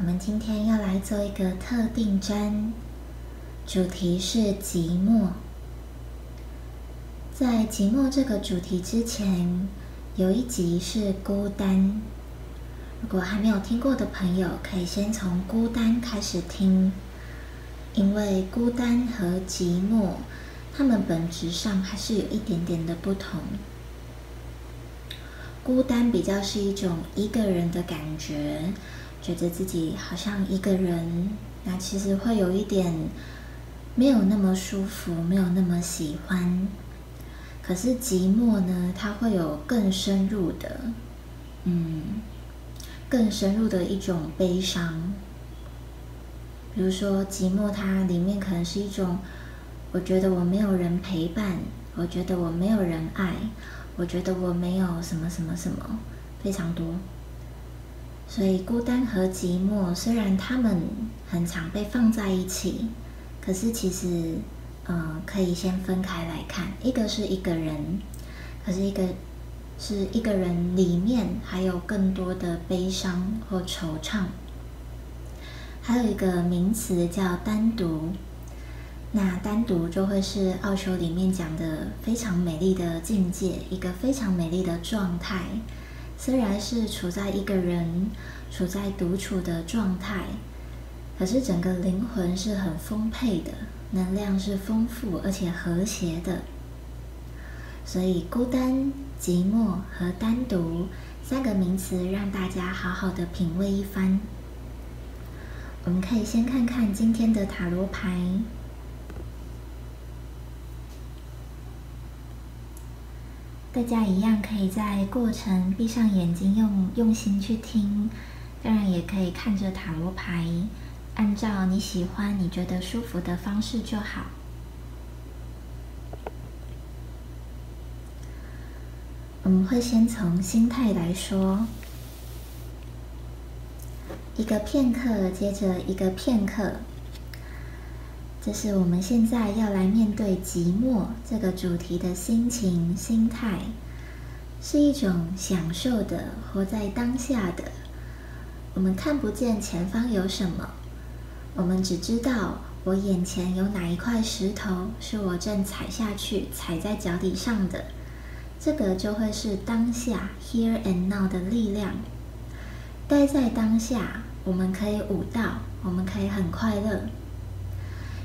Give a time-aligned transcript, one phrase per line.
[0.00, 2.72] 我们今天要来做一个特定针，
[3.66, 5.30] 主题是寂寞。
[7.34, 9.68] 在寂寞这个主题之前，
[10.14, 12.00] 有一集是孤单。
[13.02, 16.92] 如果还没有听过的朋友，可以先从孤单开始听，
[17.94, 20.10] 因为孤单和寂寞，
[20.72, 23.40] 它们本质上还是有一点点的不同。
[25.64, 28.72] 孤单比较是一种一个人的感觉，
[29.20, 31.30] 觉得自己好像一个人，
[31.64, 32.94] 那其实会有一点
[33.94, 36.66] 没有那么舒服，没有那么喜欢。
[37.62, 40.80] 可是寂寞呢，它会有更深入的，
[41.64, 42.02] 嗯，
[43.08, 45.12] 更深入的一种悲伤。
[46.74, 49.18] 比如说寂寞，它里面可能是一种，
[49.92, 51.58] 我觉得我没有人陪伴，
[51.96, 53.34] 我觉得我没有人爱，
[53.96, 55.98] 我觉得我没有什么什么什么，
[56.42, 56.86] 非常多。
[58.28, 60.82] 所以孤单和寂寞，虽然他们
[61.28, 62.88] 很常被放在一起，
[63.40, 64.34] 可是其实。
[64.90, 68.00] 嗯，可以先分开来看，一个是一个人，
[68.64, 69.02] 可是一个
[69.78, 74.22] 是一个人里面还有更多的悲伤或惆怅，
[75.82, 78.08] 还有一个名词叫单独。
[79.12, 85.42] 那单独就会是奥修里面讲的非常美丽的境界，一个非常美丽的状态。
[86.18, 88.10] 虽然是处在一个人
[88.50, 90.24] 处在独处的状态，
[91.16, 93.52] 可是整个灵魂是很丰沛的。
[93.90, 96.42] 能量是丰富而且和谐的，
[97.86, 100.88] 所以孤单、寂寞和单独
[101.24, 104.20] 三个名词，让大家好好的品味一番。
[105.86, 108.20] 我们可以先看看今天的塔罗牌，
[113.70, 118.10] 大家一样可以在过程闭上眼睛，用用心去听，
[118.62, 120.46] 当然也可以看着塔罗牌。
[121.14, 124.26] 按照你喜欢、你觉得舒服的方式就好。
[129.42, 131.66] 我们会先从心态来说，
[134.36, 136.76] 一个片刻接着一个片刻，
[138.40, 143.58] 这是我们现在要来面对寂寞这个主题的心情、心态，
[144.62, 147.64] 是一种享受的、活在当下的。
[148.74, 150.70] 我们看不见前方有什么。
[151.56, 157.86] 我们只知道我眼前有哪一块石头是我正踩下去、踩在脚底上的，
[158.60, 161.90] 这个就会是当下 （here and now） 的力量。
[163.08, 167.02] 待在当下，我们可以舞蹈，我们可以很快乐。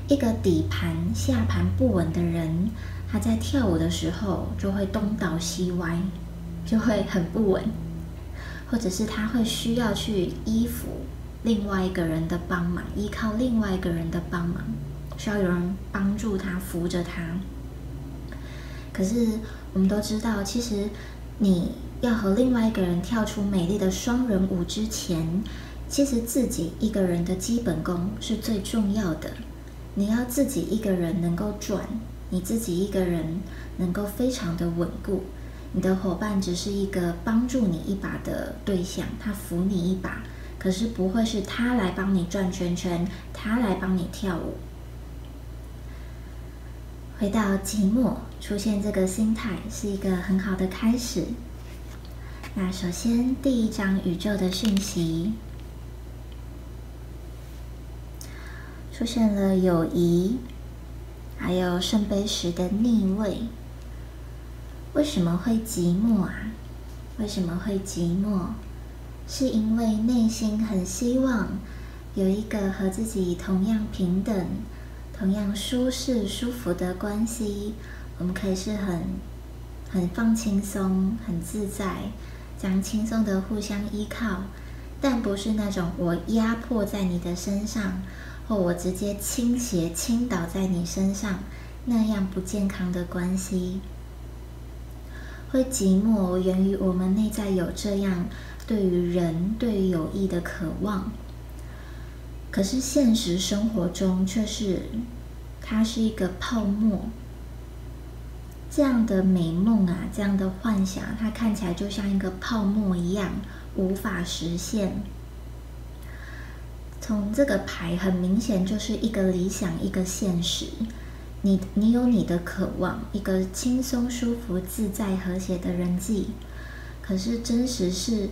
[0.06, 2.70] 一个底盘下盘不稳的人，
[3.10, 5.98] 他在跳舞的时候就会东倒西歪，
[6.66, 7.64] 就会很不稳，
[8.70, 10.88] 或者是他会需要去依附。
[11.42, 14.62] 另外一个人的帮忙，依靠另外一个人的帮忙，
[15.16, 17.22] 需要有人帮助他，扶着他。
[18.92, 19.26] 可是
[19.72, 20.90] 我们都知道，其实
[21.38, 21.72] 你
[22.02, 25.42] 要和另外一个人跳出美丽的双人舞之前，
[25.88, 29.30] 其实自己一个人的基本功是最重要的。
[29.94, 31.86] 你要自己一个人能够转，
[32.30, 33.40] 你自己一个人
[33.76, 35.24] 能够非常的稳固，
[35.72, 40.22] 你的伙伴只是一个帮助你一把的对象，他扶你一把。
[40.58, 44.54] 可是不会是他来帮你转圈圈，他来帮你跳舞。
[47.18, 51.24] 回到寂寞，出现这个心态是一个很好的开始。
[52.54, 55.32] 那首先第一张宇宙的讯息
[58.96, 60.36] 出现了友谊，
[61.36, 63.38] 还有圣杯十的逆位。
[64.92, 66.32] 为什么会寂寞啊？
[67.18, 68.50] 为什么会寂寞？
[69.26, 71.48] 是因为内心很希望
[72.14, 74.46] 有一个和自己同样平等、
[75.12, 77.74] 同样舒适、舒服的关系，
[78.18, 79.02] 我们可以是很
[79.90, 82.12] 很放轻松、很自在，
[82.56, 84.44] 这样轻松的互相依靠，
[85.00, 88.00] 但不是那种我压迫在你的身上，
[88.48, 91.40] 或我直接倾斜倾倒在你身上
[91.86, 93.80] 那样不健康的关系。
[95.50, 98.26] 会寂寞，源于我们内在有这样。
[98.66, 101.12] 对于人对于友谊的渴望，
[102.50, 104.80] 可是现实生活中却是
[105.60, 107.04] 它是一个泡沫。
[108.70, 113.32] 这样的美梦啊，这样的幻想，它看起来就像一个泡沫一样，
[113.76, 115.02] 无法实现。
[117.06, 120.64] 从这个牌很明显就是一个理想，一个现实。
[121.42, 126.28] 你你有你的渴望，一个轻松、舒服、自在、和谐的人际，
[127.02, 128.30] 可是真实是。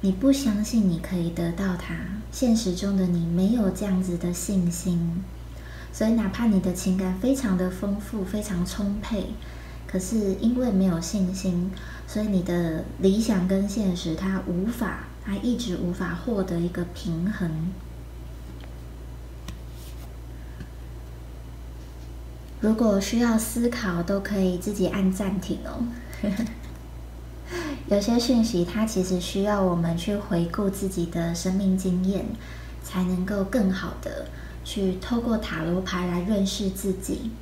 [0.00, 1.94] 你不相信你可以得到它，
[2.32, 5.22] 现实中的你没有这样子的信心，
[5.92, 9.26] 所以哪怕你的情感非常的丰富、非常充沛，
[9.86, 11.70] 可是因为没有信心，
[12.08, 17.68] 所以你的理想跟现实它无法，它一直无法获得一个平衡。
[22.62, 25.84] 如果需要思考，都可以自己按暂停哦。
[27.90, 32.24] 有些讯息，它其实需要我们去回顾自己的生命经验，
[32.84, 34.26] 才能够更好的
[34.64, 37.32] 去透过塔罗牌来认识自己。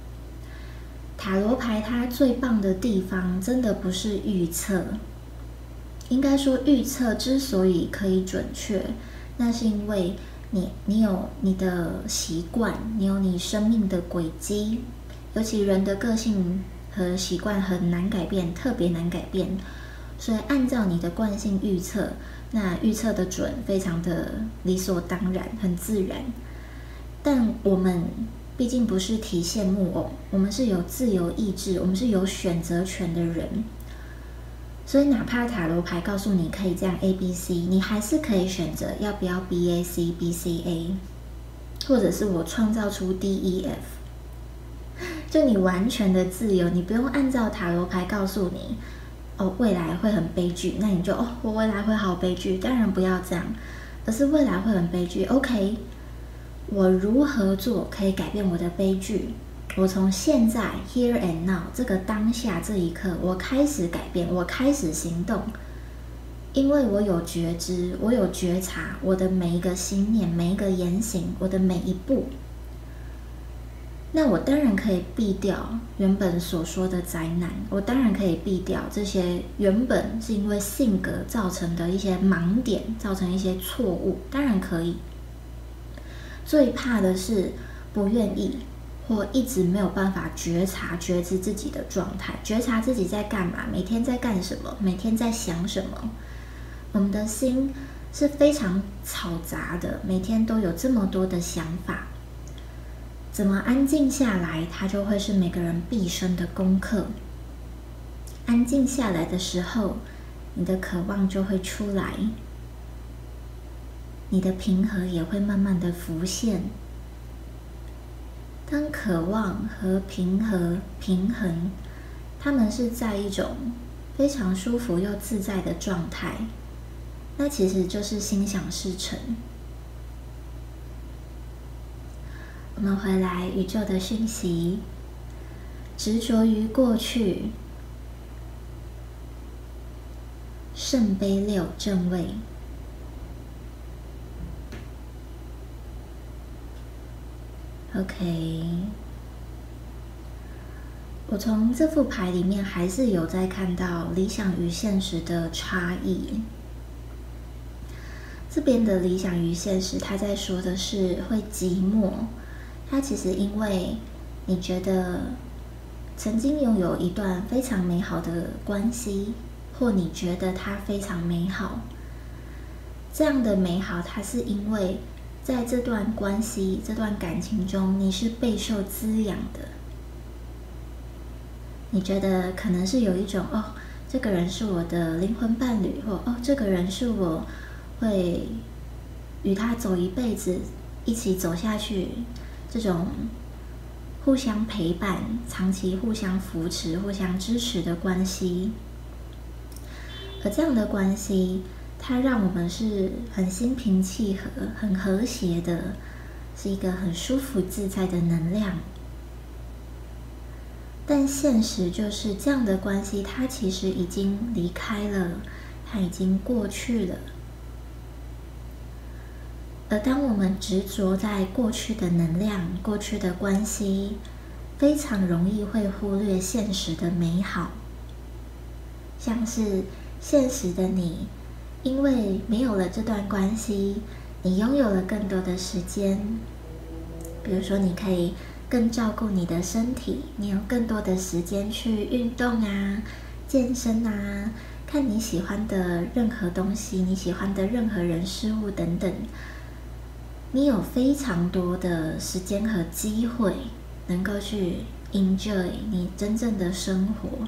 [1.18, 4.82] 塔罗牌它最棒的地方，真的不是预测。
[6.08, 8.86] 应该说，预测之所以可以准确，
[9.36, 10.16] 那是因为
[10.50, 14.80] 你你有你的习惯，你有你生命的轨迹，
[15.34, 16.62] 尤其人的个性
[16.92, 19.56] 和习惯很难改变，特别难改变。
[20.18, 22.10] 所以，按照你的惯性预测，
[22.50, 26.18] 那预测的准，非常的理所当然，很自然。
[27.22, 28.04] 但我们
[28.56, 33.64] 毕竟不是提线木偶，我们是有自由意志，我们是有选择权的人。
[34.84, 40.90] 所以，哪怕塔罗牌告诉你可以这样 A、B、C，你还是可以选择要不要 B、A、C、B、C、A，
[41.86, 43.99] 或者是我创造出 D、E、F。
[45.30, 48.76] 就你完全的自由，你不用按照塔罗牌告诉你。
[49.36, 53.42] 哦，未来会很悲剧，那你就哦，我未来会好悲剧，当然不要这样，
[54.04, 55.24] 而是未来会很悲剧。
[55.24, 55.76] OK，
[56.66, 59.30] 我如何做可以改变我的悲剧？
[59.76, 65.40] 我从现在 here and now 这个当下这一刻，我开始改变，我开始行动，
[66.52, 72.26] 因为我有觉知，我有觉察，我的每一个心念，每一个言行，我的每一步。
[74.12, 84.96] 那我当然可以避掉原本所说的灾难，我当然可以避掉这些原本是因为性格造成的一些盲点，造成一些错误，当然可以。
[86.44, 87.52] 最怕的是
[87.92, 88.58] 不愿意
[89.06, 96.10] 或一直没有办法觉察、觉知自己的状态，觉察自己在干嘛，每天在干什么，每天在想什么。
[96.90, 97.72] 我们的心
[98.12, 102.08] 是非常嘈杂的，每天都有这么多的想法。
[103.32, 107.06] 怎么安静下来，它就会是每个人毕生的功课。
[108.46, 109.98] 安静下来的时候，
[110.54, 112.14] 你的渴望就会出来，
[114.30, 116.62] 你的平和也会慢慢的浮现。
[118.68, 121.70] 当渴望和平和平衡，
[122.40, 123.56] 他们是在一种
[124.16, 126.46] 非常舒服又自在的状态，
[127.36, 129.18] 那其实就是心想事成。
[132.82, 134.78] 我们回来，宇宙的讯息，
[135.98, 137.50] 执着于过去，
[140.74, 142.28] 圣杯六正位。
[147.94, 148.64] OK，
[151.26, 156.40] 我从这副牌里面还是有在看到理想与现实的差异。
[158.50, 162.10] 这边的理想与现实，他在说的是会寂寞。
[162.90, 163.94] 他其实因为
[164.46, 165.20] 你觉得
[166.16, 169.32] 曾经拥有一段非常美好的关系，
[169.78, 171.78] 或你觉得它非常美好，
[173.14, 174.98] 这样的美好，它是因为
[175.44, 179.60] 在这段关系、这段感情中，你是备受滋养的。
[181.92, 183.64] 你觉得可能是有一种哦，
[184.08, 187.46] 这个人是我的灵魂伴侣，或哦，这个人是我
[188.00, 188.48] 会
[189.44, 190.58] 与他走一辈子，
[191.04, 192.08] 一起走下去。
[192.70, 193.08] 这种
[194.24, 198.70] 互相陪伴、长期互相扶持、互相支持的关系，
[200.44, 201.62] 而这样的关系，
[201.98, 205.96] 它让我们是很心平气和、很和谐的，
[206.56, 208.78] 是一个很舒服自在的能量。
[211.06, 215.40] 但现实就是这样的关系，它其实已经离开了，
[215.90, 217.16] 它已经过去了。
[219.90, 224.16] 而当我们执着在过去的能量、过去的关系，
[224.78, 227.72] 非常容易会忽略现实的美好。
[229.18, 229.82] 像是
[230.20, 231.26] 现实的你，
[231.82, 233.96] 因为没有了这段关系，
[234.42, 236.20] 你拥有了更多的时间。
[237.42, 238.34] 比如说，你可以
[238.68, 243.02] 更照顾你的身体，你有更多的时间去运动啊、
[243.48, 244.50] 健身啊、
[244.86, 249.12] 看你喜欢的任何东西、你喜欢的任何人事物等等。
[250.52, 253.54] 你有非常多的时间和机会，
[254.08, 254.78] 能够去
[255.12, 257.46] enjoy 你真正的生活。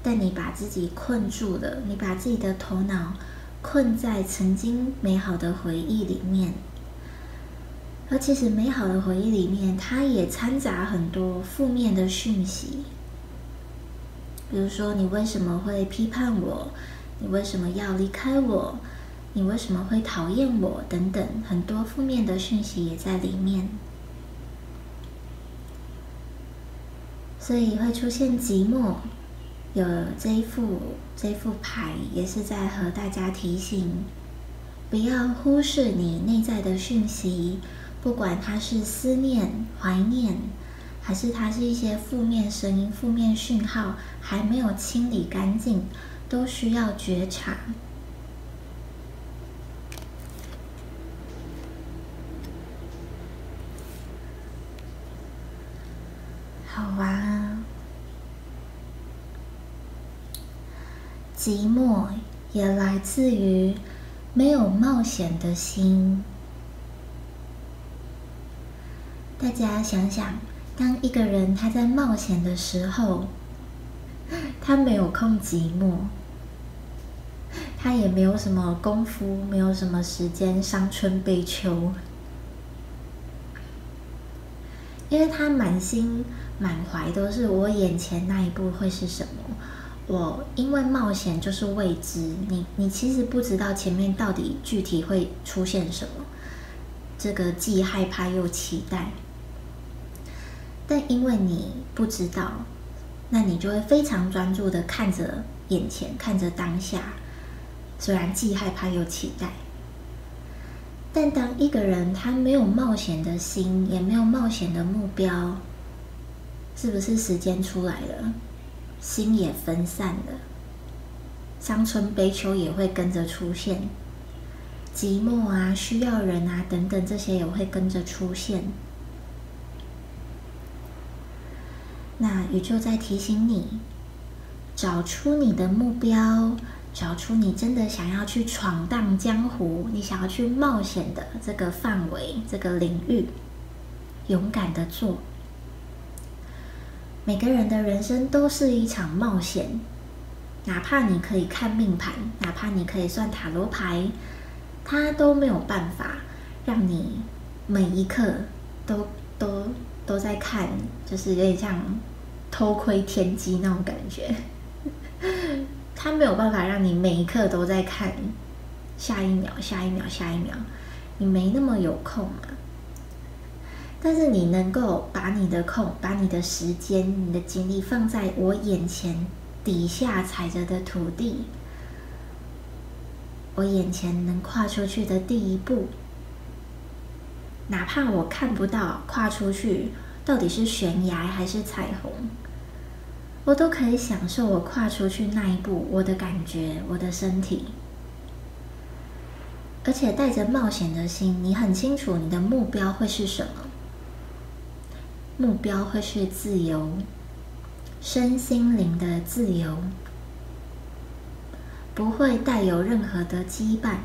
[0.00, 3.14] 但你把自己困住了，你把自己的头脑
[3.60, 6.54] 困在曾经美好的回忆里面。
[8.08, 12.84] 而其实美好的回忆里面，它也掺杂很多负面的讯息。
[14.50, 16.68] 比如说，你为什么会批判我？
[17.18, 18.78] 你为什么要离开我？
[19.38, 20.82] 你为什么会讨厌我？
[20.88, 23.68] 等等，很多负面的讯息也在里面，
[27.38, 28.96] 所以会出现寂寞。
[29.74, 29.86] 有
[30.18, 30.80] 这一副
[31.16, 34.04] 这副牌，也是在和大家提醒，
[34.90, 37.60] 不要忽视你内在的讯息。
[38.02, 40.36] 不管它是思念、怀念，
[41.00, 45.84] 还是它是一些负面声音、负面讯号，还没有清理干净，
[46.28, 47.56] 都需要觉察。
[56.70, 57.58] 好啊，
[61.38, 62.08] 寂寞
[62.52, 63.72] 也来自于
[64.34, 66.24] 没有冒险的心。
[69.40, 70.34] 大家想想，
[70.76, 73.28] 当一个人他在冒险的时候，
[74.60, 75.98] 他没有空寂寞，
[77.78, 81.92] 他也没有什么功夫，没有什么时间伤春悲秋，
[85.08, 86.24] 因为他满心
[86.58, 89.47] 满怀都是我眼前那一步会是什么。
[90.08, 96.24] 我因为冒险就是未知，你你其实不知道前面到底具体会出现什么，
[97.18, 99.10] 这个既害怕又期待。
[100.86, 102.50] 但因为你不知道，
[103.28, 107.12] 那你就会非常专注的看着眼前，看着当下。
[107.98, 109.50] 虽然既害怕又期待，
[111.12, 115.58] 但当一个人他没有冒险的心，也没有冒险的目标，
[116.74, 118.32] 是不是时间出来了，
[119.00, 120.34] 心也分散了，
[121.60, 123.88] 伤春悲秋也会跟着出现，
[124.94, 128.64] 寂寞啊、需要人啊等等这些也会跟着出现。
[132.18, 133.78] 那宇宙在提醒你，
[134.74, 136.56] 找出你的目标，
[136.92, 143.26] 找出你真的想要去闯荡江湖、你想要去冒险的这个范围、这个领域，
[144.26, 145.18] 勇敢的做。
[147.28, 149.78] 每个人的人生都是一场冒险，
[150.64, 154.02] 哪怕你可以看命盘，哪怕你可以算塔罗牌，
[154.82, 156.06] 它都没有办法
[156.64, 157.20] 让你
[157.66, 158.32] 每一刻
[158.86, 159.06] 都
[159.38, 159.66] 都。
[160.06, 160.70] 都在看，
[161.04, 161.78] 就是有点像
[162.50, 164.34] 偷窥天机那种感觉。
[165.94, 168.10] 他没有办法让你每一刻都在看，
[168.96, 170.54] 下一秒、下一秒、下一秒，
[171.18, 172.48] 你没那么有空嘛。
[174.00, 179.26] 但是你能够把你的空、把你的时间、你的精力放在我眼前
[179.64, 181.44] 底下踩着的土地，
[183.56, 185.88] 我眼前能跨出去的第一步。
[187.68, 189.90] 哪怕我看不到跨出去
[190.24, 192.10] 到底是悬崖还是彩虹，
[193.44, 197.64] 我都可以享受我跨出去那一步，我的感觉，我的身体。
[199.84, 203.67] 而且带着冒险的心，你很清楚你的目标会是什么？
[205.40, 206.90] 目标会是自由，
[208.00, 209.78] 身心灵的自由，
[211.94, 213.98] 不会带有任何的羁绊。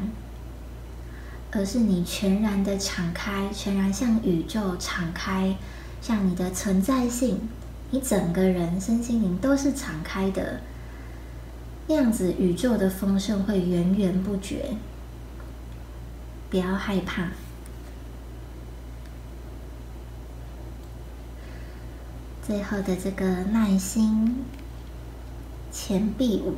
[1.51, 5.55] 而是你全然的敞开，全然向宇宙敞开，
[5.99, 7.39] 向你的存在性，
[7.89, 10.61] 你整个人身心灵都是敞开的，
[11.87, 14.77] 那样子宇宙的丰盛会源源不绝。
[16.51, 17.29] 不要害怕。
[22.45, 24.43] 最后的这个耐心，
[25.71, 26.55] 钱币五。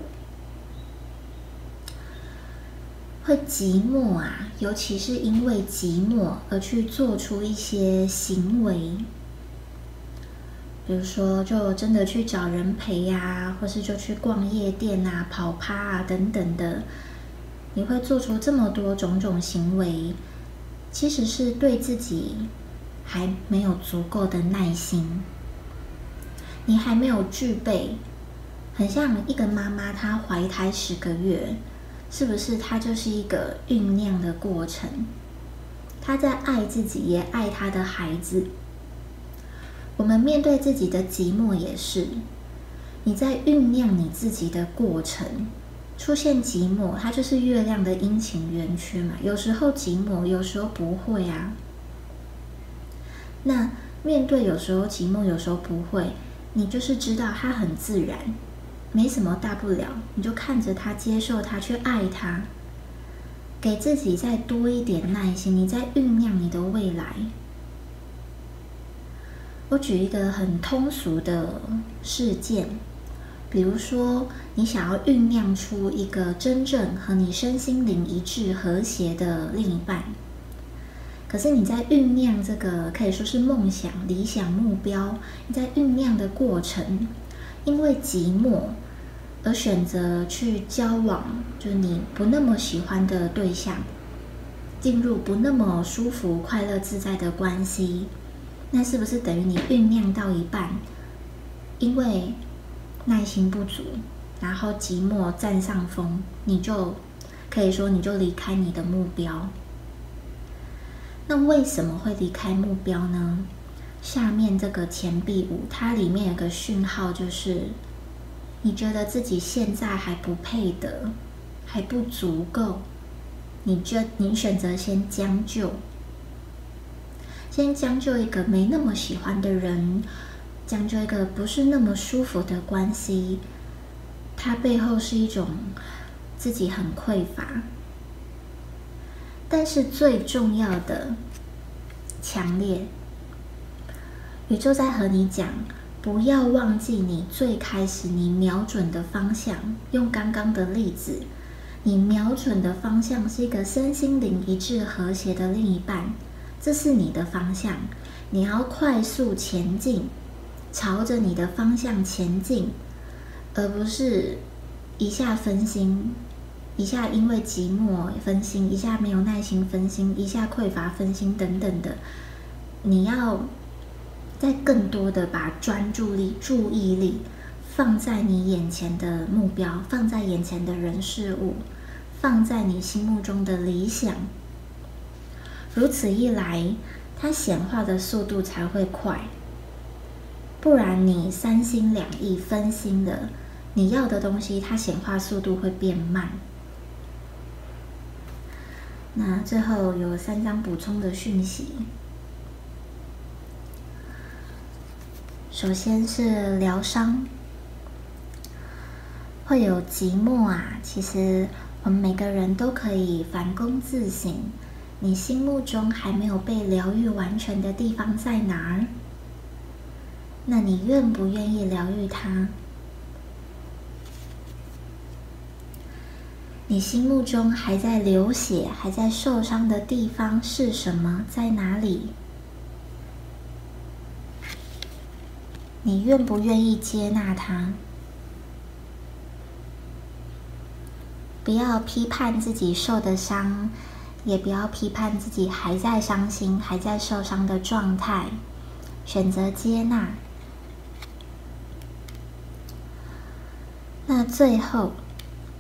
[3.23, 8.97] 会寂寞啊，尤其是因为寂寞而去做出一些行为，
[10.87, 16.81] 比如说就真的去找人陪呀，或是就去逛夜店啊、跑趴啊等等的。
[17.75, 20.15] 你会做出这么多种种行为，
[20.91, 22.35] 其实是对自己
[23.03, 25.21] 还没有足够的耐心，
[26.65, 27.95] 你还没有具备，
[28.73, 31.55] 很像一个妈妈她怀胎十个月。
[32.11, 34.87] 是不是她就是一个酝酿的过程？
[36.01, 38.45] 她在爱自己，也爱她的孩子。
[39.97, 42.07] 我们面对自己的寂寞也是，
[43.03, 45.47] 你在酝酿你自己的过程，
[45.97, 49.15] 出现寂寞，它就是月亮的阴晴圆缺嘛。
[49.21, 51.53] 有时候寂寞，有时候不会啊。
[53.43, 53.71] 那
[54.03, 56.11] 面对有时候寂寞，有时候不会，
[56.55, 58.17] 你就是知道它很自然。
[58.91, 62.43] 没什么大不了，你就看着他，接受他，去爱他，
[63.59, 67.17] 给自己再多一点耐心，你在酝酿你的未来。
[69.67, 71.59] 我举一个很通俗的
[72.01, 72.69] 事件，
[73.49, 80.05] 比如说，你想要酝酿出一个真正和你身心灵一致、和谐的另一半，
[81.35, 87.09] 可是你在酝酿这个可以说是梦想、理想目标，你在酝酿的过程，
[87.65, 88.69] 因为寂寞。
[89.43, 93.75] 而选择去交往，就是你不那么喜欢的对象，
[94.79, 98.05] 进入不那么舒服、快乐、自在的关系，
[98.71, 100.69] 那是不是等于你酝酿到一半，
[101.79, 102.33] 因为
[103.03, 103.83] 耐心不足，
[104.39, 106.95] 然后寂寞占上风，你就
[107.49, 109.49] 可以说你就离开你的目标？
[111.27, 113.39] 那为什么会离开目标呢？
[114.01, 117.69] 下面这个钱币五，它里面有个讯号，就是。
[118.61, 121.11] 你觉得自己现在还不配得，
[121.67, 122.81] 还不足够，
[123.63, 125.71] 你就你选择先将就，
[127.51, 130.01] 先将就一个没那么喜欢的人，
[130.65, 133.37] 将就一个不是那么舒服的关系，
[134.35, 135.47] 它背后是一种
[136.35, 137.61] 自己很匮乏，
[139.47, 141.13] 但是最重要的
[142.21, 142.87] 强烈，
[144.49, 145.47] 宇宙在和你讲。
[146.01, 149.55] 不要忘记你最开始你瞄准的方向。
[149.89, 151.23] 用刚刚的例子，
[151.81, 156.13] 你瞄准的方向是一个身心灵一致、和谐的另一半，
[156.61, 157.73] 这是你的方向。
[158.29, 160.07] 你要快速前进，
[160.71, 162.69] 朝着你的方向前进，
[163.55, 164.37] 而不是
[164.99, 166.13] 一下分心，
[166.77, 171.97] 一下因为寂寞分心，一下没有耐心分心，一下匮乏分心等等的。
[172.83, 173.41] 你要。
[174.37, 177.19] 再更多的把专注力、注意力
[177.73, 181.55] 放在你眼前的目标，放在眼前的人事物，
[182.19, 184.13] 放在你心目中的理想。
[185.73, 186.75] 如此一来，
[187.17, 189.21] 它显化的速度才会快。
[190.59, 193.29] 不然你三心两意、分心的，
[193.73, 196.31] 你要的东西，它显化速度会变慢。
[199.17, 201.67] 那最后有三张补充的讯息。
[205.49, 207.25] 首先是疗伤，
[209.45, 210.77] 会有寂寞啊。
[210.83, 211.47] 其实
[211.83, 214.33] 我们每个人都可以反躬自省，
[214.99, 218.85] 你心目中还没有被疗愈完全的地方在哪儿？
[220.47, 222.49] 那你愿不愿意疗愈它？
[226.67, 231.23] 你心目中还在流血、还在受伤的地方是什么？
[231.29, 232.09] 在哪里？
[235.83, 237.71] 你愿不愿意接纳他？
[241.43, 243.69] 不要批判自己受的伤，
[244.23, 248.25] 也不要批判自己还在伤心、还在受伤的状态。
[249.05, 250.07] 选择接纳。
[254.07, 254.93] 那最后，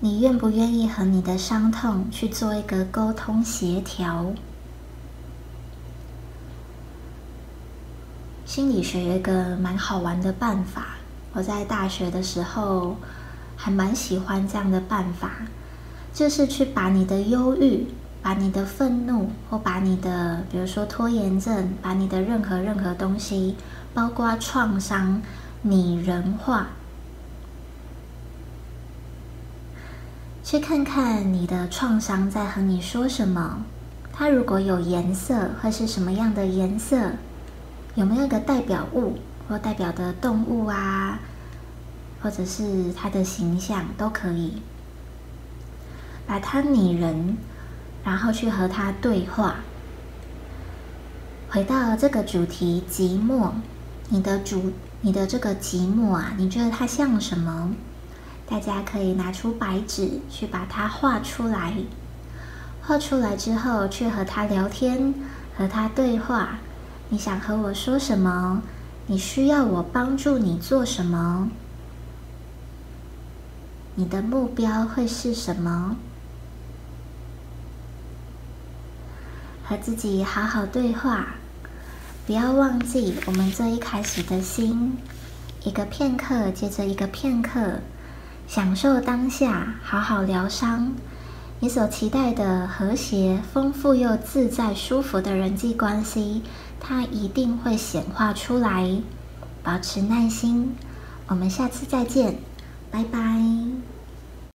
[0.05, 4.27] 你愿不愿意和你的伤痛去做一个沟通协调？
[8.45, 10.97] 心理学有一个蛮好玩的办法，
[11.33, 12.97] 我在大学的时候
[13.55, 15.31] 还蛮喜欢这样的办法，
[16.13, 17.87] 就是去把你的忧郁、
[18.21, 23.55] 把你的愤怒或把你的，比如说拖延症，把你的任何任何东西，
[23.95, 25.19] 包括创伤，
[25.63, 26.67] 拟人化，
[30.45, 33.63] 去看看你的创伤在和你说什么。
[34.13, 37.13] 它如果有颜色，会是什么样的颜色？
[37.95, 39.17] 有没有一个代表物
[39.49, 41.17] 或代表的动物啊，
[42.21, 44.61] 或者是它的形象都可以，
[46.27, 47.37] 把它拟人，
[48.03, 49.55] 然后去和它对话。
[51.49, 53.49] 回到这个主题，寂寞，
[54.09, 57.73] 你的主，你的这个寂寞啊，你觉得它像什么？
[58.47, 61.73] 大家可以拿出白纸去把它画出来，
[62.81, 65.13] 画出来之后去和它聊天，
[65.57, 66.59] 和它对话。
[67.09, 68.61] 你想和我说什么？
[69.07, 71.49] 你需要我帮助你做什么？
[73.95, 75.95] 你的目标会是什么？
[79.63, 81.35] 和自己好好对话，
[82.27, 84.97] 不要忘记我们最一开始的心。
[85.63, 87.79] 一个片刻接着一个片刻，
[88.47, 90.93] 享受当下，好好疗伤。
[91.59, 96.41] 你所期待的和谐、丰富又自在、舒服的人际关系。
[96.79, 99.01] 它一定会显化出来，
[99.63, 100.75] 保持耐心，
[101.27, 102.37] 我们下次再见，
[102.91, 103.03] 拜。
[103.03, 103.94] 拜。